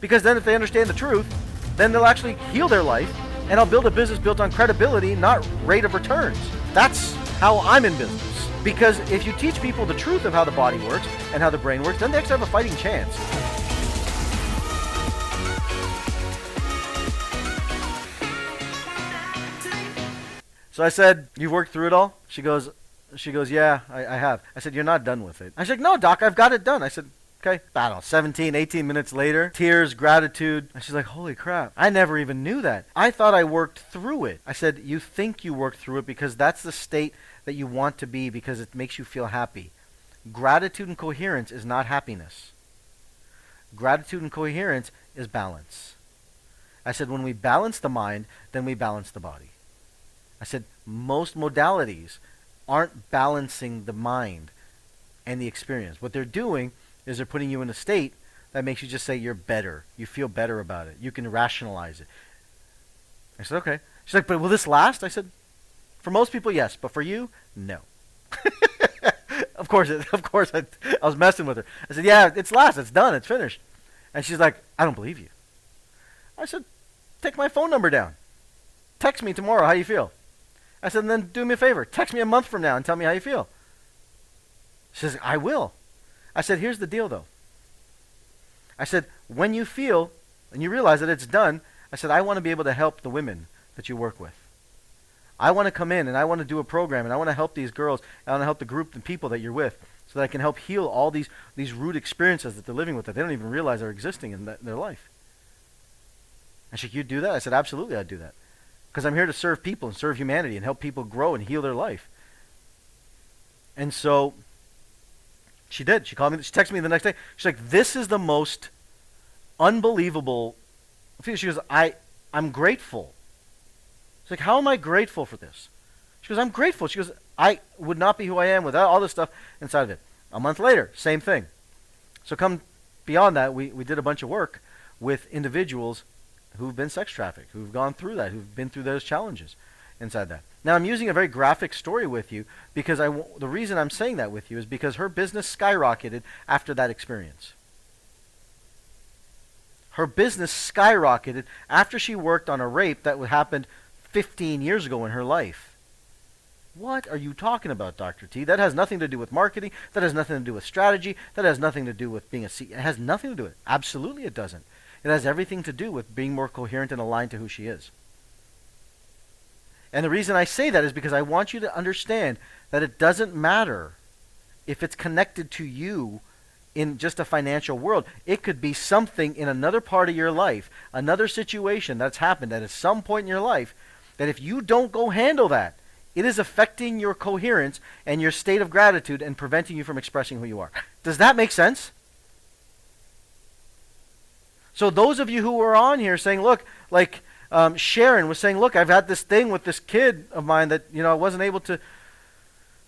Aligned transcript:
Because 0.00 0.22
then 0.22 0.36
if 0.36 0.44
they 0.44 0.54
understand 0.54 0.88
the 0.88 0.94
truth, 0.94 1.26
then 1.76 1.92
they'll 1.92 2.04
actually 2.04 2.34
heal 2.52 2.68
their 2.68 2.82
life 2.82 3.12
and 3.48 3.60
I'll 3.60 3.66
build 3.66 3.86
a 3.86 3.90
business 3.90 4.18
built 4.18 4.40
on 4.40 4.50
credibility, 4.50 5.14
not 5.14 5.46
rate 5.64 5.84
of 5.84 5.94
returns. 5.94 6.38
That's 6.72 7.14
how 7.38 7.60
I'm 7.60 7.84
in 7.84 7.96
business. 7.96 8.50
Because 8.64 8.98
if 9.12 9.24
you 9.24 9.32
teach 9.34 9.62
people 9.62 9.86
the 9.86 9.94
truth 9.94 10.24
of 10.24 10.32
how 10.32 10.42
the 10.42 10.50
body 10.50 10.78
works 10.78 11.06
and 11.32 11.40
how 11.42 11.50
the 11.50 11.58
brain 11.58 11.82
works, 11.82 12.00
then 12.00 12.10
they 12.10 12.18
actually 12.18 12.38
have 12.38 12.42
a 12.42 12.50
fighting 12.50 12.74
chance. 12.76 13.14
So 20.72 20.84
I 20.84 20.90
said, 20.90 21.28
"You've 21.38 21.52
worked 21.52 21.72
through 21.72 21.86
it 21.86 21.92
all." 21.92 22.18
She 22.28 22.42
goes, 22.42 22.68
"She 23.14 23.32
goes, 23.32 23.50
yeah, 23.50 23.80
I, 23.88 24.04
I 24.04 24.16
have." 24.18 24.42
I 24.54 24.60
said, 24.60 24.74
"You're 24.74 24.84
not 24.84 25.04
done 25.04 25.24
with 25.24 25.40
it." 25.40 25.54
I 25.56 25.64
said, 25.64 25.80
"No, 25.80 25.96
doc, 25.96 26.22
I've 26.22 26.34
got 26.34 26.52
it 26.52 26.64
done." 26.64 26.82
I 26.82 26.88
said, 26.88 27.08
Okay. 27.46 27.62
I 27.76 27.88
don't 27.88 27.98
know, 27.98 28.00
17, 28.00 28.56
18 28.56 28.86
minutes 28.86 29.12
later, 29.12 29.52
tears, 29.54 29.94
gratitude. 29.94 30.68
And 30.74 30.82
she's 30.82 30.94
like, 30.94 31.06
holy 31.06 31.36
crap. 31.36 31.72
I 31.76 31.90
never 31.90 32.18
even 32.18 32.42
knew 32.42 32.60
that. 32.62 32.86
I 32.96 33.12
thought 33.12 33.34
I 33.34 33.44
worked 33.44 33.78
through 33.78 34.24
it. 34.24 34.40
I 34.44 34.52
said, 34.52 34.80
you 34.84 34.98
think 34.98 35.44
you 35.44 35.54
worked 35.54 35.78
through 35.78 35.98
it 35.98 36.06
because 36.06 36.36
that's 36.36 36.62
the 36.62 36.72
state 36.72 37.14
that 37.44 37.54
you 37.54 37.68
want 37.68 37.98
to 37.98 38.06
be 38.06 38.30
because 38.30 38.58
it 38.58 38.74
makes 38.74 38.98
you 38.98 39.04
feel 39.04 39.26
happy. 39.26 39.70
Gratitude 40.32 40.88
and 40.88 40.98
coherence 40.98 41.52
is 41.52 41.64
not 41.64 41.86
happiness. 41.86 42.50
Gratitude 43.76 44.22
and 44.22 44.32
coherence 44.32 44.90
is 45.14 45.28
balance. 45.28 45.94
I 46.84 46.90
said, 46.90 47.08
when 47.08 47.22
we 47.22 47.32
balance 47.32 47.78
the 47.78 47.88
mind, 47.88 48.24
then 48.50 48.64
we 48.64 48.74
balance 48.74 49.12
the 49.12 49.20
body. 49.20 49.50
I 50.40 50.44
said, 50.44 50.64
most 50.84 51.38
modalities 51.38 52.18
aren't 52.68 53.10
balancing 53.12 53.84
the 53.84 53.92
mind 53.92 54.50
and 55.24 55.40
the 55.40 55.46
experience. 55.46 56.02
What 56.02 56.12
they're 56.12 56.24
doing 56.24 56.72
is 57.06 57.16
they're 57.16 57.26
putting 57.26 57.50
you 57.50 57.62
in 57.62 57.70
a 57.70 57.74
state 57.74 58.12
that 58.52 58.64
makes 58.64 58.82
you 58.82 58.88
just 58.88 59.06
say 59.06 59.16
you're 59.16 59.34
better. 59.34 59.84
You 59.96 60.06
feel 60.06 60.28
better 60.28 60.60
about 60.60 60.88
it. 60.88 60.96
You 61.00 61.10
can 61.10 61.30
rationalize 61.30 62.00
it. 62.00 62.06
I 63.38 63.42
said, 63.42 63.58
okay. 63.58 63.80
She's 64.04 64.14
like, 64.14 64.26
but 64.26 64.40
will 64.40 64.48
this 64.48 64.66
last? 64.66 65.04
I 65.04 65.08
said, 65.08 65.30
for 66.00 66.10
most 66.10 66.32
people, 66.32 66.52
yes, 66.52 66.76
but 66.76 66.90
for 66.90 67.02
you, 67.02 67.28
no. 67.54 67.80
of 69.56 69.68
course, 69.68 69.90
of 70.12 70.22
course, 70.22 70.50
I, 70.54 70.64
I 71.02 71.06
was 71.06 71.16
messing 71.16 71.46
with 71.46 71.58
her. 71.58 71.66
I 71.90 71.94
said, 71.94 72.04
yeah, 72.04 72.30
it's 72.34 72.52
last. 72.52 72.78
It's 72.78 72.90
done. 72.90 73.14
It's 73.14 73.26
finished. 73.26 73.60
And 74.14 74.24
she's 74.24 74.38
like, 74.38 74.62
I 74.78 74.84
don't 74.84 74.94
believe 74.94 75.18
you. 75.18 75.28
I 76.38 76.44
said, 76.44 76.64
take 77.22 77.36
my 77.36 77.48
phone 77.48 77.70
number 77.70 77.90
down. 77.90 78.14
Text 78.98 79.22
me 79.22 79.32
tomorrow 79.32 79.66
how 79.66 79.72
you 79.72 79.84
feel. 79.84 80.12
I 80.82 80.88
said, 80.88 81.00
and 81.00 81.10
then 81.10 81.30
do 81.32 81.44
me 81.44 81.54
a 81.54 81.56
favor. 81.56 81.84
Text 81.84 82.14
me 82.14 82.20
a 82.20 82.26
month 82.26 82.46
from 82.46 82.62
now 82.62 82.76
and 82.76 82.84
tell 82.84 82.96
me 82.96 83.04
how 83.04 83.10
you 83.10 83.20
feel. 83.20 83.48
She 84.92 85.00
says, 85.00 85.18
I 85.22 85.36
will. 85.36 85.72
I 86.36 86.42
said, 86.42 86.58
here's 86.58 86.78
the 86.78 86.86
deal, 86.86 87.08
though. 87.08 87.24
I 88.78 88.84
said, 88.84 89.06
when 89.26 89.54
you 89.54 89.64
feel 89.64 90.12
and 90.52 90.62
you 90.62 90.70
realize 90.70 91.00
that 91.00 91.08
it's 91.08 91.26
done, 91.26 91.62
I 91.90 91.96
said, 91.96 92.10
I 92.10 92.20
want 92.20 92.36
to 92.36 92.42
be 92.42 92.50
able 92.50 92.64
to 92.64 92.74
help 92.74 93.00
the 93.00 93.10
women 93.10 93.46
that 93.74 93.88
you 93.88 93.96
work 93.96 94.20
with. 94.20 94.34
I 95.40 95.50
want 95.50 95.66
to 95.66 95.72
come 95.72 95.90
in 95.90 96.06
and 96.08 96.16
I 96.16 96.24
want 96.24 96.40
to 96.40 96.44
do 96.44 96.58
a 96.58 96.64
program 96.64 97.06
and 97.06 97.12
I 97.12 97.16
want 97.16 97.30
to 97.30 97.34
help 97.34 97.54
these 97.54 97.70
girls 97.70 98.00
and 98.24 98.28
I 98.28 98.32
want 98.32 98.42
to 98.42 98.46
help 98.46 98.58
the 98.58 98.64
group 98.66 98.94
and 98.94 99.02
people 99.02 99.30
that 99.30 99.38
you're 99.38 99.52
with 99.52 99.78
so 100.06 100.18
that 100.18 100.24
I 100.24 100.28
can 100.28 100.40
help 100.42 100.58
heal 100.58 100.86
all 100.86 101.10
these, 101.10 101.28
these 101.56 101.72
root 101.72 101.96
experiences 101.96 102.54
that 102.54 102.66
they're 102.66 102.74
living 102.74 102.96
with 102.96 103.06
that 103.06 103.14
they 103.14 103.22
don't 103.22 103.32
even 103.32 103.50
realize 103.50 103.82
are 103.82 103.90
existing 103.90 104.32
in, 104.32 104.44
their 104.44 104.76
life. 104.76 105.08
And 106.70 106.78
she, 106.78 106.88
you 106.88 107.02
do 107.02 107.20
that? 107.22 107.30
I 107.30 107.38
said, 107.38 107.54
absolutely, 107.54 107.96
I'd 107.96 108.08
do 108.08 108.18
that. 108.18 108.34
Because 108.90 109.06
I'm 109.06 109.14
here 109.14 109.26
to 109.26 109.32
serve 109.32 109.62
people 109.62 109.88
and 109.88 109.96
serve 109.96 110.16
humanity 110.16 110.56
and 110.56 110.64
help 110.64 110.80
people 110.80 111.04
grow 111.04 111.34
and 111.34 111.44
heal 111.44 111.62
their 111.62 111.74
life. 111.74 112.08
And 113.76 113.92
so 113.92 114.34
she 115.68 115.84
did. 115.84 116.06
She 116.06 116.16
called 116.16 116.32
me. 116.32 116.42
She 116.42 116.52
texted 116.52 116.72
me 116.72 116.80
the 116.80 116.88
next 116.88 117.02
day. 117.02 117.14
She's 117.36 117.44
like, 117.44 117.70
"This 117.70 117.96
is 117.96 118.08
the 118.08 118.18
most 118.18 118.70
unbelievable." 119.58 120.56
She 121.24 121.46
goes, 121.46 121.58
"I, 121.68 121.94
I'm 122.32 122.50
grateful." 122.50 123.12
She's 124.24 124.32
like, 124.32 124.40
"How 124.40 124.58
am 124.58 124.68
I 124.68 124.76
grateful 124.76 125.26
for 125.26 125.36
this?" 125.36 125.68
She 126.20 126.28
goes, 126.28 126.38
"I'm 126.38 126.50
grateful." 126.50 126.86
She 126.86 126.98
goes, 126.98 127.10
"I 127.38 127.60
would 127.78 127.98
not 127.98 128.18
be 128.18 128.26
who 128.26 128.38
I 128.38 128.46
am 128.46 128.64
without 128.64 128.88
all 128.88 129.00
this 129.00 129.12
stuff 129.12 129.30
inside 129.60 129.82
of 129.82 129.90
it." 129.90 130.00
A 130.32 130.40
month 130.40 130.58
later, 130.58 130.90
same 130.94 131.20
thing. 131.20 131.46
So 132.24 132.36
come 132.36 132.60
beyond 133.04 133.36
that, 133.36 133.54
we, 133.54 133.68
we 133.68 133.84
did 133.84 133.98
a 133.98 134.02
bunch 134.02 134.22
of 134.22 134.28
work 134.28 134.60
with 134.98 135.26
individuals 135.32 136.02
who've 136.58 136.74
been 136.74 136.90
sex 136.90 137.12
trafficked, 137.12 137.52
who've 137.52 137.72
gone 137.72 137.94
through 137.94 138.16
that, 138.16 138.32
who've 138.32 138.54
been 138.54 138.68
through 138.68 138.82
those 138.82 139.04
challenges 139.04 139.56
inside 140.00 140.28
that. 140.28 140.42
Now 140.64 140.74
I'm 140.74 140.84
using 140.84 141.08
a 141.08 141.14
very 141.14 141.28
graphic 141.28 141.72
story 141.72 142.06
with 142.06 142.32
you 142.32 142.44
because 142.74 143.00
I 143.00 143.06
w- 143.06 143.24
the 143.38 143.48
reason 143.48 143.78
I'm 143.78 143.90
saying 143.90 144.16
that 144.16 144.32
with 144.32 144.50
you 144.50 144.58
is 144.58 144.66
because 144.66 144.96
her 144.96 145.08
business 145.08 145.54
skyrocketed 145.54 146.22
after 146.48 146.74
that 146.74 146.90
experience. 146.90 147.52
Her 149.92 150.06
business 150.06 150.52
skyrocketed 150.52 151.44
after 151.70 151.98
she 151.98 152.14
worked 152.14 152.50
on 152.50 152.60
a 152.60 152.68
rape 152.68 153.02
that 153.04 153.18
happened 153.18 153.66
15 154.10 154.60
years 154.60 154.86
ago 154.86 155.04
in 155.04 155.12
her 155.12 155.24
life. 155.24 155.76
What 156.74 157.08
are 157.08 157.16
you 157.16 157.32
talking 157.32 157.70
about, 157.70 157.96
Dr. 157.96 158.26
T? 158.26 158.44
That 158.44 158.58
has 158.58 158.74
nothing 158.74 158.98
to 158.98 159.08
do 159.08 159.18
with 159.18 159.32
marketing. 159.32 159.70
That 159.94 160.02
has 160.02 160.12
nothing 160.12 160.36
to 160.36 160.44
do 160.44 160.52
with 160.52 160.64
strategy. 160.64 161.16
That 161.34 161.46
has 161.46 161.58
nothing 161.58 161.86
to 161.86 161.94
do 161.94 162.10
with 162.10 162.30
being 162.30 162.44
a 162.44 162.48
CEO. 162.48 162.72
It 162.72 162.80
has 162.80 162.98
nothing 162.98 163.30
to 163.30 163.36
do 163.36 163.42
with 163.44 163.52
it. 163.52 163.58
Absolutely 163.66 164.24
it 164.24 164.34
doesn't. 164.34 164.64
It 165.02 165.08
has 165.08 165.24
everything 165.24 165.62
to 165.62 165.72
do 165.72 165.90
with 165.90 166.14
being 166.14 166.34
more 166.34 166.48
coherent 166.48 166.92
and 166.92 167.00
aligned 167.00 167.30
to 167.30 167.38
who 167.38 167.48
she 167.48 167.66
is. 167.66 167.90
And 169.96 170.04
the 170.04 170.10
reason 170.10 170.36
I 170.36 170.44
say 170.44 170.68
that 170.68 170.84
is 170.84 170.92
because 170.92 171.14
I 171.14 171.22
want 171.22 171.54
you 171.54 171.60
to 171.60 171.74
understand 171.74 172.36
that 172.70 172.82
it 172.82 172.98
doesn't 172.98 173.34
matter 173.34 173.94
if 174.66 174.82
it's 174.82 174.94
connected 174.94 175.50
to 175.52 175.64
you 175.64 176.20
in 176.74 176.98
just 176.98 177.18
a 177.18 177.24
financial 177.24 177.78
world. 177.78 178.04
It 178.26 178.42
could 178.42 178.60
be 178.60 178.74
something 178.74 179.34
in 179.34 179.48
another 179.48 179.80
part 179.80 180.10
of 180.10 180.14
your 180.14 180.30
life, 180.30 180.68
another 180.92 181.26
situation 181.28 181.96
that's 181.96 182.18
happened 182.18 182.52
at 182.52 182.68
some 182.68 183.00
point 183.00 183.24
in 183.24 183.28
your 183.28 183.40
life, 183.40 183.74
that 184.18 184.28
if 184.28 184.38
you 184.38 184.60
don't 184.60 184.92
go 184.92 185.08
handle 185.08 185.48
that, 185.48 185.78
it 186.14 186.26
is 186.26 186.38
affecting 186.38 187.00
your 187.00 187.14
coherence 187.14 187.80
and 188.04 188.20
your 188.20 188.32
state 188.32 188.60
of 188.60 188.68
gratitude 188.68 189.22
and 189.22 189.38
preventing 189.38 189.78
you 189.78 189.84
from 189.84 189.96
expressing 189.96 190.40
who 190.40 190.44
you 190.44 190.60
are. 190.60 190.72
Does 191.04 191.16
that 191.16 191.36
make 191.36 191.52
sense? 191.52 191.90
So 194.74 194.90
those 194.90 195.20
of 195.20 195.30
you 195.30 195.40
who 195.40 195.58
are 195.62 195.74
on 195.74 196.00
here 196.00 196.18
saying, 196.18 196.42
look, 196.42 196.66
like 196.90 197.22
um, 197.50 197.76
Sharon 197.76 198.28
was 198.28 198.38
saying, 198.38 198.58
look, 198.58 198.76
I've 198.76 198.88
had 198.88 199.08
this 199.08 199.22
thing 199.22 199.50
with 199.50 199.64
this 199.64 199.78
kid 199.78 200.26
of 200.32 200.44
mine 200.44 200.68
that, 200.68 200.84
you 200.92 201.02
know, 201.02 201.10
I 201.10 201.14
wasn't 201.14 201.42
able 201.42 201.60
to, 201.60 201.78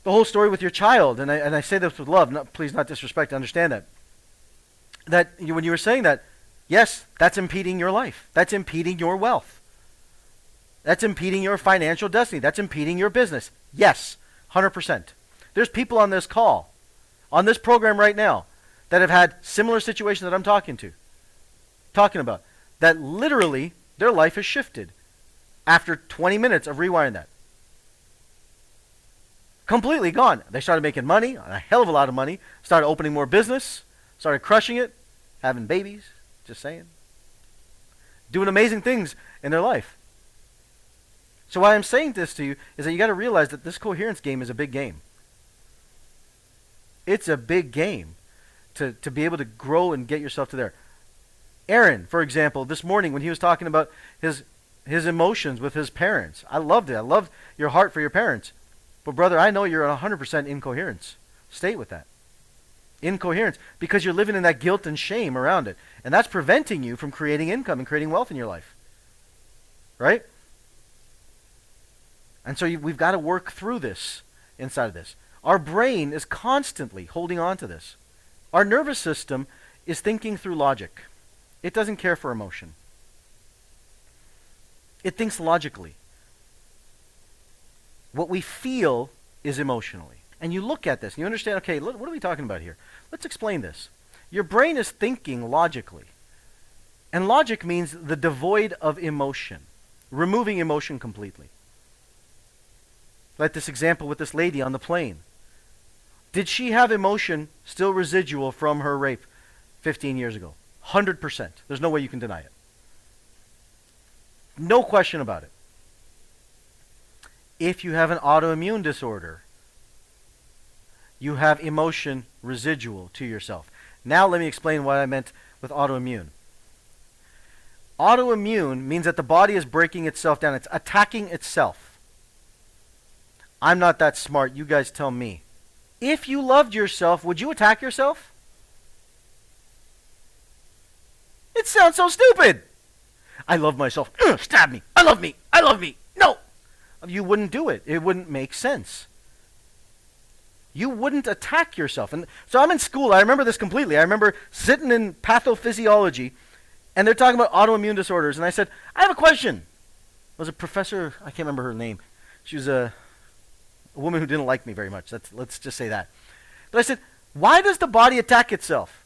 the 0.05 0.13
whole 0.13 0.25
story 0.25 0.49
with 0.49 0.63
your 0.63 0.71
child, 0.71 1.21
and 1.21 1.31
I, 1.31 1.37
and 1.37 1.55
I 1.55 1.61
say 1.61 1.79
this 1.79 1.99
with 1.99 2.09
love, 2.09 2.33
not, 2.33 2.53
please 2.53 2.73
not 2.73 2.89
disrespect, 2.89 3.33
understand 3.33 3.73
that. 3.73 3.85
That 5.07 5.31
you, 5.39 5.55
when 5.55 5.65
you 5.65 5.71
were 5.71 5.77
saying 5.77 6.03
that, 6.03 6.25
yes, 6.67 7.05
that's 7.19 7.39
impeding 7.39 7.79
your 7.79 7.91
life. 7.91 8.29
That's 8.35 8.53
impeding 8.53 8.99
your 8.99 9.17
wealth. 9.17 9.61
That's 10.83 11.03
impeding 11.03 11.43
your 11.43 11.59
financial 11.59 12.09
destiny. 12.09 12.41
That's 12.41 12.59
impeding 12.59 12.99
your 12.99 13.11
business. 13.11 13.51
Yes, 13.73 14.17
100%. 14.53 15.05
There's 15.55 15.69
people 15.69 15.99
on 15.99 16.11
this 16.11 16.27
call, 16.27 16.73
on 17.31 17.45
this 17.45 17.59
program 17.59 17.99
right 17.99 18.17
now, 18.17 18.47
that 18.91 19.01
have 19.01 19.11
had 19.11 19.35
similar 19.43 19.81
situations 19.81 20.23
that 20.23 20.35
I'm 20.35 20.43
talking 20.43 20.77
to, 20.79 20.93
talking 21.93 22.21
about, 22.21 22.43
that 22.81 23.01
literally 23.01 23.73
their 23.99 24.13
life 24.13 24.37
has 24.37 24.47
shifted 24.47 24.93
after 25.67 25.97
20 25.97 26.39
minutes 26.39 26.67
of 26.67 26.77
rewiring 26.77 27.13
that. 27.13 27.29
Completely 29.67 30.11
gone. 30.11 30.43
They 30.51 30.63
started 30.63 30.81
making 30.81 31.05
money, 31.05 31.37
a 31.37 31.59
hell 31.59 31.83
of 31.83 31.89
a 31.89 31.93
lot 31.93 32.09
of 32.09 32.15
money, 32.15 32.41
started 32.63 32.87
opening 32.87 33.13
more 33.13 33.27
business, 33.27 33.83
started 34.19 34.39
crushing 34.39 34.79
it, 34.79 34.95
having 35.43 35.67
babies, 35.67 36.05
just 36.47 36.63
saying. 36.63 36.87
Doing 38.31 38.49
amazing 38.49 38.81
things 38.81 39.15
in 39.43 39.51
their 39.51 39.61
life. 39.61 39.97
So 41.51 41.61
why 41.61 41.75
I'm 41.75 41.83
saying 41.83 42.13
this 42.13 42.35
to 42.35 42.45
you 42.45 42.57
is 42.77 42.85
that 42.85 42.93
you 42.93 42.99
got 42.99 43.07
to 43.09 43.15
realize 43.15 43.49
that 43.49 43.65
this 43.65 43.79
coherence 43.79 44.21
game 44.21 44.41
is 44.41 44.51
a 44.51 44.55
big 44.55 44.71
game. 44.71 45.03
It's 47.07 47.29
a 47.29 47.37
big 47.37 47.71
game 47.71 48.17
to, 48.75 48.93
to 48.93 49.11
be 49.11 49.25
able 49.25 49.39
to 49.39 49.45
grow 49.45 49.93
and 49.93 50.07
get 50.07 50.21
yourself 50.21 50.51
to 50.51 50.57
there. 50.57 50.75
Aaron, 51.69 52.07
for 52.07 52.23
example, 52.23 52.65
this 52.65 52.83
morning 52.83 53.13
when 53.13 53.23
he 53.23 53.29
was 53.29 53.39
talking 53.39 53.67
about 53.67 53.91
his 54.21 54.43
his 54.89 55.07
emotions 55.07 55.61
with 55.61 55.75
his 55.75 55.91
parents. 55.91 56.45
I 56.51 56.59
loved 56.59 56.91
it. 56.91 56.95
I 56.95 57.01
loved 57.01 57.31
your 57.57 57.69
heart 57.69 57.93
for 57.93 58.01
your 58.01 58.11
parents. 58.11 58.53
But 59.05 59.15
brother, 59.15 59.39
I 59.39 59.51
know 59.51 59.65
you're 59.65 59.89
in 59.89 59.97
100% 59.97 60.47
incoherence. 60.47 61.17
Stay 61.51 61.77
with 61.77 61.91
that. 61.91 62.07
Incoherence 63.01 63.59
because 63.79 64.05
you're 64.05 64.15
living 64.15 64.35
in 64.35 64.43
that 64.43 64.61
guilt 64.61 64.87
and 64.87 64.99
shame 64.99 65.37
around 65.37 65.69
it. 65.69 65.77
And 66.03 66.13
that's 66.13 66.27
preventing 66.27 66.83
you 66.83 66.97
from 66.97 67.11
creating 67.11 67.51
income 67.51 67.79
and 67.79 67.87
creating 67.87 68.11
wealth 68.11 68.31
in 68.31 68.37
your 68.37 68.47
life. 68.47 68.75
Right? 69.99 70.23
And 72.45 72.57
so 72.57 72.65
you, 72.65 72.79
we've 72.79 72.97
got 72.97 73.13
to 73.13 73.19
work 73.19 73.53
through 73.53 73.81
this 73.81 74.23
inside 74.59 74.87
of 74.87 74.95
this. 74.95 75.17
Our 75.45 75.59
brain 75.59 76.13
is 76.13 76.25
constantly 76.25 77.05
holding 77.05 77.39
on 77.39 77.57
to 77.59 77.67
this. 77.67 77.97
Our 78.53 78.65
nervous 78.65 78.99
system 78.99 79.47
is 79.87 80.01
thinking 80.01 80.37
through 80.37 80.57
logic. 80.57 81.03
It 81.63 81.75
doesn't 81.75 81.97
care 81.97 82.17
for 82.17 82.31
emotion. 82.31 82.75
It 85.05 85.17
thinks 85.17 85.41
logically. 85.41 85.95
What 88.13 88.29
we 88.29 88.41
feel 88.41 89.11
is 89.45 89.59
emotionally. 89.59 90.17
And 90.41 90.53
you 90.53 90.61
look 90.61 90.87
at 90.87 91.01
this 91.01 91.15
and 91.15 91.21
you 91.21 91.27
understand, 91.27 91.57
okay, 91.59 91.81
what 91.81 91.97
are 91.97 92.11
we 92.11 92.21
talking 92.21 92.45
about 92.45 92.61
here? 92.61 92.77
Let's 93.11 93.25
explain 93.25 93.61
this. 93.61 93.89
Your 94.31 94.45
brain 94.45 94.77
is 94.77 94.91
thinking 94.91 95.51
logically. 95.51 96.05
And 97.13 97.27
logic 97.27 97.65
means 97.65 97.93
the 97.93 98.17
devoid 98.17 98.75
of 98.81 98.99
emotion, 98.99 99.63
removing 100.11 100.59
emotion 100.59 100.99
completely. 100.99 101.49
Like 103.39 103.53
this 103.53 103.69
example 103.69 104.07
with 104.07 104.19
this 104.19 104.35
lady 104.35 104.61
on 104.61 104.73
the 104.73 104.79
plane. 104.79 105.21
Did 106.33 106.49
she 106.49 106.73
have 106.73 106.93
emotion 106.93 107.49
still 107.65 107.93
residual 107.93 108.53
from 108.53 108.81
her 108.81 108.99
rape 108.99 109.25
15 109.81 110.17
years 110.17 110.37
ago? 110.37 110.55
100%. 110.89 111.51
There's 111.67 111.81
no 111.81 111.91
way 111.91 112.01
you 112.01 112.09
can 112.09 112.19
deny 112.19 112.41
it. 112.41 112.53
No 114.57 114.83
question 114.83 115.21
about 115.21 115.43
it. 115.43 115.51
If 117.59 117.85
you 117.85 117.93
have 117.93 118.11
an 118.11 118.19
autoimmune 118.19 118.83
disorder, 118.83 119.43
you 121.19 121.37
have 121.37 121.61
emotion 121.61 122.27
residual 122.43 123.11
to 123.15 123.25
yourself. 123.25 123.71
Now 124.05 124.27
let 124.27 124.41
me 124.41 124.47
explain 124.47 124.85
what 124.85 124.97
I 124.97 125.07
meant 125.07 125.33
with 125.61 125.71
autoimmune. 125.71 126.29
Autoimmune 127.99 128.83
means 128.83 129.05
that 129.05 129.17
the 129.17 129.23
body 129.23 129.55
is 129.55 129.65
breaking 129.65 130.07
itself 130.07 130.39
down. 130.39 130.55
It's 130.55 130.69
attacking 130.71 131.29
itself. 131.29 131.99
I'm 133.61 133.81
not 133.81 133.99
that 133.99 134.17
smart. 134.17 134.55
You 134.55 134.65
guys 134.65 134.91
tell 134.91 135.11
me. 135.11 135.43
If 136.01 136.29
you 136.29 136.41
loved 136.41 136.75
yourself, 136.75 137.25
would 137.25 137.41
you 137.41 137.51
attack 137.51 137.83
yourself? 137.83 138.33
It 141.51 141.55
sounds 141.69 141.97
so 141.97 142.09
stupid. 142.09 142.63
I 143.47 143.57
love 143.57 143.79
myself. 143.79 144.11
Stab 144.41 144.71
me. 144.71 144.83
I 144.95 145.03
love 145.03 145.21
me. 145.21 145.35
I 145.53 145.61
love 145.61 145.81
me. 145.81 145.97
No. 146.17 146.39
You 147.07 147.25
wouldn't 147.25 147.51
do 147.51 147.69
it. 147.69 147.83
It 147.87 148.03
wouldn't 148.03 148.29
make 148.31 148.53
sense. 148.53 149.07
You 150.75 150.91
wouldn't 150.91 151.27
attack 151.27 151.79
yourself. 151.79 152.13
And 152.13 152.27
so 152.47 152.61
I'm 152.61 152.71
in 152.71 152.79
school. 152.79 153.13
I 153.13 153.21
remember 153.21 153.45
this 153.45 153.57
completely. 153.57 153.97
I 153.97 154.03
remember 154.03 154.35
sitting 154.51 154.93
in 154.93 155.15
pathophysiology 155.15 156.33
and 156.95 157.07
they're 157.07 157.15
talking 157.15 157.41
about 157.41 157.53
autoimmune 157.53 157.97
disorders. 157.97 158.37
And 158.37 158.45
I 158.45 158.51
said, 158.51 158.69
I 158.95 159.03
have 159.03 159.11
a 159.11 159.15
question. 159.15 159.57
It 159.57 160.39
was 160.39 160.49
a 160.49 160.53
professor, 160.53 161.15
I 161.21 161.31
can't 161.31 161.41
remember 161.41 161.65
her 161.65 161.75
name. 161.75 161.99
She 162.45 162.57
was 162.57 162.69
a, 162.69 162.93
a 163.97 164.01
woman 164.01 164.21
who 164.21 164.27
didn't 164.27 164.47
like 164.47 164.67
me 164.67 164.73
very 164.73 164.91
much. 164.91 165.11
That's, 165.11 165.33
let's 165.33 165.59
just 165.59 165.77
say 165.77 165.89
that. 165.89 166.09
But 166.71 166.79
I 166.79 166.83
said, 166.83 166.99
why 167.35 167.63
does 167.63 167.79
the 167.79 167.87
body 167.87 168.19
attack 168.19 168.53
itself? 168.53 168.98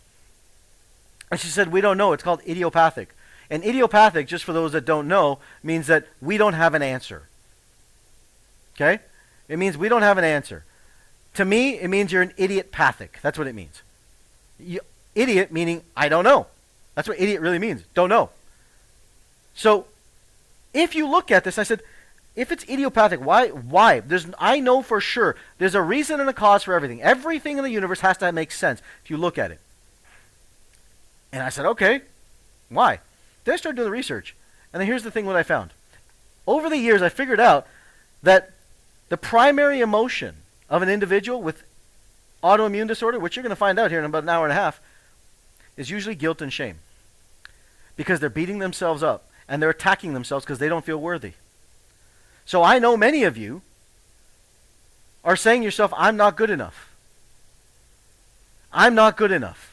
And 1.33 1.41
she 1.41 1.49
said, 1.49 1.73
we 1.73 1.81
don't 1.81 1.97
know. 1.97 2.13
It's 2.13 2.23
called 2.23 2.43
idiopathic. 2.47 3.15
And 3.49 3.65
idiopathic, 3.65 4.27
just 4.27 4.45
for 4.45 4.53
those 4.53 4.73
that 4.73 4.85
don't 4.85 5.09
know, 5.09 5.39
means 5.63 5.87
that 5.87 6.07
we 6.21 6.37
don't 6.37 6.53
have 6.53 6.75
an 6.75 6.83
answer. 6.83 7.23
Okay? 8.77 9.03
It 9.49 9.59
means 9.59 9.79
we 9.79 9.89
don't 9.89 10.03
have 10.03 10.19
an 10.19 10.25
answer. 10.25 10.67
To 11.35 11.47
me, 11.47 11.79
it 11.79 11.89
means 11.89 12.13
you're 12.13 12.21
an 12.21 12.35
idiopathic. 12.39 13.19
That's 13.23 13.39
what 13.39 13.47
it 13.47 13.55
means. 13.55 13.81
You, 14.61 14.81
idiot 15.15 15.51
meaning 15.51 15.83
I 15.97 16.11
don't 16.11 16.25
know. 16.25 16.49
That's 16.95 17.09
what 17.09 17.19
idiot 17.19 17.41
really 17.41 17.59
means. 17.59 17.83
Don't 17.95 18.11
know. 18.11 18.29
So, 19.55 19.87
if 20.75 20.95
you 20.95 21.09
look 21.09 21.31
at 21.31 21.45
this, 21.45 21.59
I 21.59 21.63
said, 21.63 21.81
if 22.37 22.53
it's 22.53 22.69
idiopathic, 22.69 23.25
why? 23.25 23.49
Why? 23.49 24.01
There's, 24.01 24.27
I 24.39 24.61
know 24.61 24.83
for 24.83 25.01
sure 25.01 25.37
there's 25.57 25.75
a 25.75 25.83
reason 25.83 26.21
and 26.21 26.29
a 26.29 26.35
cause 26.35 26.65
for 26.65 26.75
everything. 26.75 27.01
Everything 27.01 27.57
in 27.57 27.65
the 27.65 27.71
universe 27.71 28.01
has 28.01 28.19
to 28.19 28.31
make 28.33 28.53
sense 28.53 28.83
if 29.03 29.11
you 29.11 29.17
look 29.17 29.39
at 29.39 29.51
it. 29.51 29.61
And 31.33 31.43
I 31.43 31.49
said, 31.49 31.67
okay, 31.67 32.03
why? 32.69 33.01
Then 33.45 33.55
I 33.55 33.57
started 33.57 33.77
doing 33.77 33.87
the 33.87 33.93
research. 33.93 34.35
And 34.73 34.81
then 34.81 34.87
here's 34.87 35.03
the 35.03 35.11
thing 35.11 35.27
what 35.27 35.37
I 35.37 35.43
found. 35.43 35.71
Over 36.47 36.69
the 36.69 36.79
years, 36.79 37.03
I 37.03 37.09
figured 37.09 37.41
out 37.41 37.67
that 38.23 38.51
the 39.09 39.17
primary 39.17 39.81
emotion 39.81 40.37
of 40.69 40.83
an 40.83 40.89
individual 40.89 41.43
with 41.43 41.63
autoimmune 42.43 42.89
disorder, 42.89 43.19
which 43.19 43.37
you're 43.37 43.43
going 43.43 43.51
to 43.51 43.57
find 43.57 43.79
out 43.79 43.91
here 43.91 43.99
in 43.99 44.05
about 44.05 44.23
an 44.25 44.29
hour 44.29 44.45
and 44.45 44.53
a 44.53 44.57
half, 44.57 44.81
is 45.77 45.91
usually 45.91 46.15
guilt 46.15 46.43
and 46.43 46.53
shame. 46.53 46.79
Because 47.97 48.21
they're 48.21 48.31
beating 48.31 48.59
themselves 48.59 49.03
up 49.03 49.29
and 49.49 49.63
they're 49.63 49.71
attacking 49.71 50.15
themselves 50.15 50.45
because 50.45 50.59
they 50.59 50.69
don't 50.69 50.85
feel 50.85 50.99
worthy. 50.99 51.33
So 52.45 52.63
I 52.63 52.79
know 52.79 52.97
many 52.97 53.25
of 53.25 53.37
you 53.37 53.63
are 55.25 55.37
saying 55.37 55.63
yourself, 55.63 55.93
I'm 55.97 56.17
not 56.17 56.37
good 56.37 56.51
enough. 56.51 56.91
I'm 58.73 58.95
not 58.95 59.17
good 59.17 59.31
enough. 59.31 59.72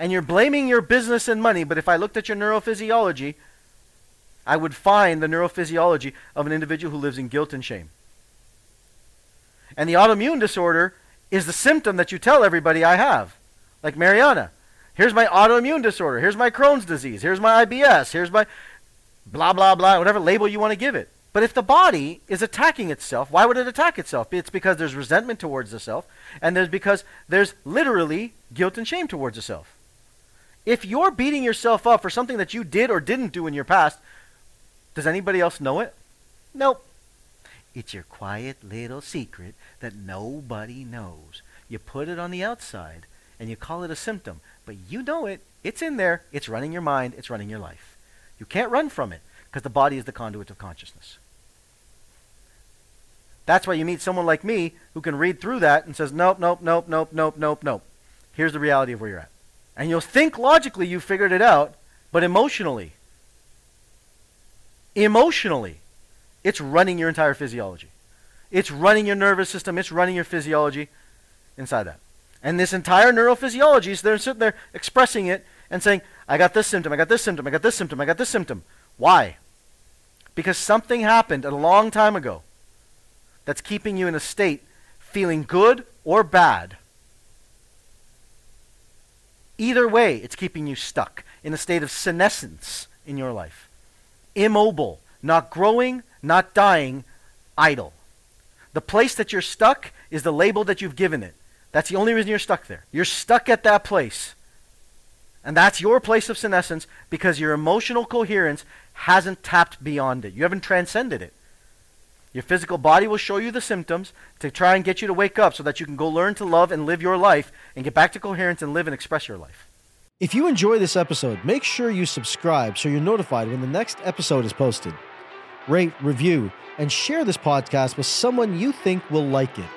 And 0.00 0.10
you're 0.10 0.22
blaming 0.22 0.66
your 0.66 0.80
business 0.80 1.28
and 1.28 1.42
money, 1.42 1.62
but 1.62 1.76
if 1.76 1.86
I 1.86 1.96
looked 1.96 2.16
at 2.16 2.26
your 2.26 2.36
neurophysiology, 2.36 3.34
I 4.46 4.56
would 4.56 4.74
find 4.74 5.22
the 5.22 5.26
neurophysiology 5.26 6.14
of 6.34 6.46
an 6.46 6.52
individual 6.52 6.90
who 6.90 6.96
lives 6.96 7.18
in 7.18 7.28
guilt 7.28 7.52
and 7.52 7.62
shame. 7.62 7.90
And 9.76 9.86
the 9.86 9.94
autoimmune 9.94 10.40
disorder 10.40 10.94
is 11.30 11.44
the 11.44 11.52
symptom 11.52 11.96
that 11.96 12.12
you 12.12 12.18
tell 12.18 12.42
everybody 12.42 12.82
I 12.82 12.96
have. 12.96 13.36
Like 13.82 13.94
Mariana. 13.94 14.52
Here's 14.94 15.12
my 15.12 15.26
autoimmune 15.26 15.82
disorder. 15.82 16.18
Here's 16.18 16.36
my 16.36 16.48
Crohn's 16.48 16.86
disease. 16.86 17.20
Here's 17.20 17.38
my 17.38 17.66
IBS. 17.66 18.12
Here's 18.12 18.30
my 18.30 18.46
blah, 19.26 19.52
blah, 19.52 19.74
blah, 19.74 19.98
whatever 19.98 20.18
label 20.18 20.48
you 20.48 20.58
want 20.58 20.72
to 20.72 20.76
give 20.76 20.94
it. 20.94 21.10
But 21.34 21.42
if 21.42 21.52
the 21.52 21.62
body 21.62 22.22
is 22.26 22.40
attacking 22.40 22.90
itself, 22.90 23.30
why 23.30 23.44
would 23.44 23.58
it 23.58 23.68
attack 23.68 23.98
itself? 23.98 24.32
It's 24.32 24.50
because 24.50 24.78
there's 24.78 24.94
resentment 24.94 25.38
towards 25.40 25.70
the 25.72 25.78
self, 25.78 26.06
and 26.40 26.56
there's 26.56 26.68
because 26.70 27.04
there's 27.28 27.52
literally 27.66 28.32
guilt 28.54 28.78
and 28.78 28.88
shame 28.88 29.06
towards 29.06 29.36
the 29.36 29.42
self. 29.42 29.76
If 30.66 30.84
you're 30.84 31.10
beating 31.10 31.42
yourself 31.42 31.86
up 31.86 32.02
for 32.02 32.10
something 32.10 32.36
that 32.36 32.54
you 32.54 32.64
did 32.64 32.90
or 32.90 33.00
didn't 33.00 33.32
do 33.32 33.46
in 33.46 33.54
your 33.54 33.64
past, 33.64 33.98
does 34.94 35.06
anybody 35.06 35.40
else 35.40 35.60
know 35.60 35.80
it? 35.80 35.94
Nope. 36.54 36.84
It's 37.74 37.94
your 37.94 38.02
quiet 38.02 38.56
little 38.62 39.00
secret 39.00 39.54
that 39.80 39.94
nobody 39.94 40.84
knows. 40.84 41.42
You 41.68 41.78
put 41.78 42.08
it 42.08 42.18
on 42.18 42.30
the 42.30 42.42
outside 42.42 43.06
and 43.38 43.48
you 43.48 43.56
call 43.56 43.84
it 43.84 43.90
a 43.90 43.96
symptom, 43.96 44.40
but 44.66 44.76
you 44.88 45.02
know 45.02 45.26
it. 45.26 45.40
It's 45.62 45.82
in 45.82 45.96
there. 45.96 46.22
It's 46.32 46.48
running 46.48 46.72
your 46.72 46.82
mind. 46.82 47.14
It's 47.16 47.30
running 47.30 47.48
your 47.48 47.58
life. 47.58 47.96
You 48.38 48.46
can't 48.46 48.70
run 48.70 48.88
from 48.88 49.12
it 49.12 49.20
because 49.46 49.62
the 49.62 49.70
body 49.70 49.96
is 49.96 50.04
the 50.04 50.12
conduit 50.12 50.50
of 50.50 50.58
consciousness. 50.58 51.18
That's 53.46 53.66
why 53.66 53.74
you 53.74 53.84
meet 53.84 54.00
someone 54.00 54.26
like 54.26 54.44
me 54.44 54.74
who 54.94 55.00
can 55.00 55.16
read 55.16 55.40
through 55.40 55.60
that 55.60 55.86
and 55.86 55.96
says, 55.96 56.12
nope, 56.12 56.38
nope, 56.38 56.60
nope, 56.62 56.86
nope, 56.88 57.10
nope, 57.12 57.36
nope, 57.36 57.62
nope. 57.62 57.82
Here's 58.32 58.52
the 58.52 58.60
reality 58.60 58.92
of 58.92 59.00
where 59.00 59.10
you're 59.10 59.18
at. 59.20 59.30
And 59.76 59.88
you'll 59.88 60.00
think 60.00 60.38
logically 60.38 60.86
you 60.86 61.00
figured 61.00 61.32
it 61.32 61.42
out, 61.42 61.74
but 62.12 62.22
emotionally, 62.22 62.92
emotionally, 64.94 65.76
it's 66.42 66.60
running 66.60 66.98
your 66.98 67.08
entire 67.08 67.34
physiology. 67.34 67.88
It's 68.50 68.70
running 68.70 69.06
your 69.06 69.16
nervous 69.16 69.48
system. 69.48 69.78
It's 69.78 69.92
running 69.92 70.16
your 70.16 70.24
physiology 70.24 70.88
inside 71.56 71.84
that. 71.84 72.00
And 72.42 72.58
this 72.58 72.72
entire 72.72 73.12
neurophysiology, 73.12 73.96
so 73.96 74.08
they're 74.08 74.18
sitting 74.18 74.40
there 74.40 74.54
expressing 74.72 75.26
it 75.26 75.46
and 75.70 75.82
saying, 75.82 76.00
I 76.26 76.38
got 76.38 76.54
this 76.54 76.66
symptom, 76.66 76.92
I 76.92 76.96
got 76.96 77.08
this 77.08 77.22
symptom, 77.22 77.46
I 77.46 77.50
got 77.50 77.62
this 77.62 77.74
symptom, 77.74 78.00
I 78.00 78.04
got 78.06 78.18
this 78.18 78.28
symptom. 78.28 78.62
Why? 78.96 79.36
Because 80.34 80.56
something 80.56 81.00
happened 81.00 81.44
a 81.44 81.54
long 81.54 81.90
time 81.90 82.16
ago 82.16 82.42
that's 83.44 83.60
keeping 83.60 83.96
you 83.96 84.08
in 84.08 84.14
a 84.14 84.20
state 84.20 84.62
feeling 84.98 85.42
good 85.42 85.84
or 86.04 86.24
bad. 86.24 86.76
Either 89.60 89.86
way, 89.86 90.16
it's 90.16 90.36
keeping 90.36 90.66
you 90.66 90.74
stuck 90.74 91.22
in 91.44 91.52
a 91.52 91.58
state 91.58 91.82
of 91.82 91.90
senescence 91.90 92.88
in 93.06 93.18
your 93.18 93.30
life. 93.30 93.68
Immobile, 94.34 95.00
not 95.22 95.50
growing, 95.50 96.02
not 96.22 96.54
dying, 96.54 97.04
idle. 97.58 97.92
The 98.72 98.80
place 98.80 99.14
that 99.16 99.34
you're 99.34 99.42
stuck 99.42 99.92
is 100.10 100.22
the 100.22 100.32
label 100.32 100.64
that 100.64 100.80
you've 100.80 100.96
given 100.96 101.22
it. 101.22 101.34
That's 101.72 101.90
the 101.90 101.96
only 101.96 102.14
reason 102.14 102.30
you're 102.30 102.38
stuck 102.38 102.68
there. 102.68 102.86
You're 102.90 103.04
stuck 103.04 103.50
at 103.50 103.62
that 103.64 103.84
place. 103.84 104.34
And 105.44 105.54
that's 105.54 105.78
your 105.78 106.00
place 106.00 106.30
of 106.30 106.38
senescence 106.38 106.86
because 107.10 107.38
your 107.38 107.52
emotional 107.52 108.06
coherence 108.06 108.64
hasn't 108.94 109.42
tapped 109.42 109.84
beyond 109.84 110.24
it. 110.24 110.32
You 110.32 110.42
haven't 110.42 110.62
transcended 110.62 111.20
it. 111.20 111.34
Your 112.32 112.42
physical 112.42 112.78
body 112.78 113.08
will 113.08 113.16
show 113.16 113.38
you 113.38 113.50
the 113.50 113.60
symptoms 113.60 114.12
to 114.38 114.50
try 114.50 114.76
and 114.76 114.84
get 114.84 115.02
you 115.02 115.08
to 115.08 115.14
wake 115.14 115.38
up 115.38 115.52
so 115.52 115.62
that 115.64 115.80
you 115.80 115.86
can 115.86 115.96
go 115.96 116.08
learn 116.08 116.34
to 116.36 116.44
love 116.44 116.70
and 116.70 116.86
live 116.86 117.02
your 117.02 117.16
life 117.16 117.50
and 117.74 117.84
get 117.84 117.94
back 117.94 118.12
to 118.12 118.20
coherence 118.20 118.62
and 118.62 118.72
live 118.72 118.86
and 118.86 118.94
express 118.94 119.26
your 119.26 119.36
life. 119.38 119.66
If 120.20 120.34
you 120.34 120.46
enjoy 120.46 120.78
this 120.78 120.96
episode, 120.96 121.44
make 121.44 121.64
sure 121.64 121.90
you 121.90 122.06
subscribe 122.06 122.78
so 122.78 122.88
you're 122.88 123.00
notified 123.00 123.48
when 123.48 123.60
the 123.60 123.66
next 123.66 123.98
episode 124.04 124.44
is 124.44 124.52
posted. 124.52 124.94
Rate, 125.66 125.92
review, 126.00 126.52
and 126.78 126.92
share 126.92 127.24
this 127.24 127.36
podcast 127.36 127.96
with 127.96 128.06
someone 128.06 128.58
you 128.58 128.70
think 128.70 129.10
will 129.10 129.26
like 129.26 129.58
it. 129.58 129.68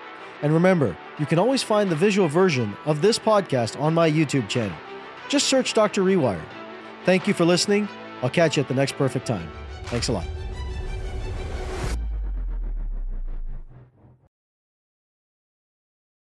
And 0.44 0.54
remember, 0.54 0.96
you 1.18 1.26
can 1.26 1.40
always 1.40 1.64
find 1.64 1.90
the 1.90 1.96
visual 1.96 2.28
version 2.28 2.76
of 2.86 3.02
this 3.02 3.18
podcast 3.18 3.80
on 3.80 3.94
my 3.94 4.12
YouTube 4.12 4.50
channel. 4.50 4.78
Just 5.30 5.48
search 5.48 5.74
Dr. 5.74 6.04
Rewired. 6.04 6.46
Thank 7.06 7.28
you 7.28 7.34
for 7.34 7.46
listening. 7.46 7.88
I'll 8.22 8.30
catch 8.30 8.58
you 8.58 8.62
at 8.62 8.68
the 8.68 8.76
next 8.76 8.94
perfect 8.94 9.26
time. 9.26 9.50
Thanks 9.86 10.10
a 10.10 10.12
lot. 10.12 10.43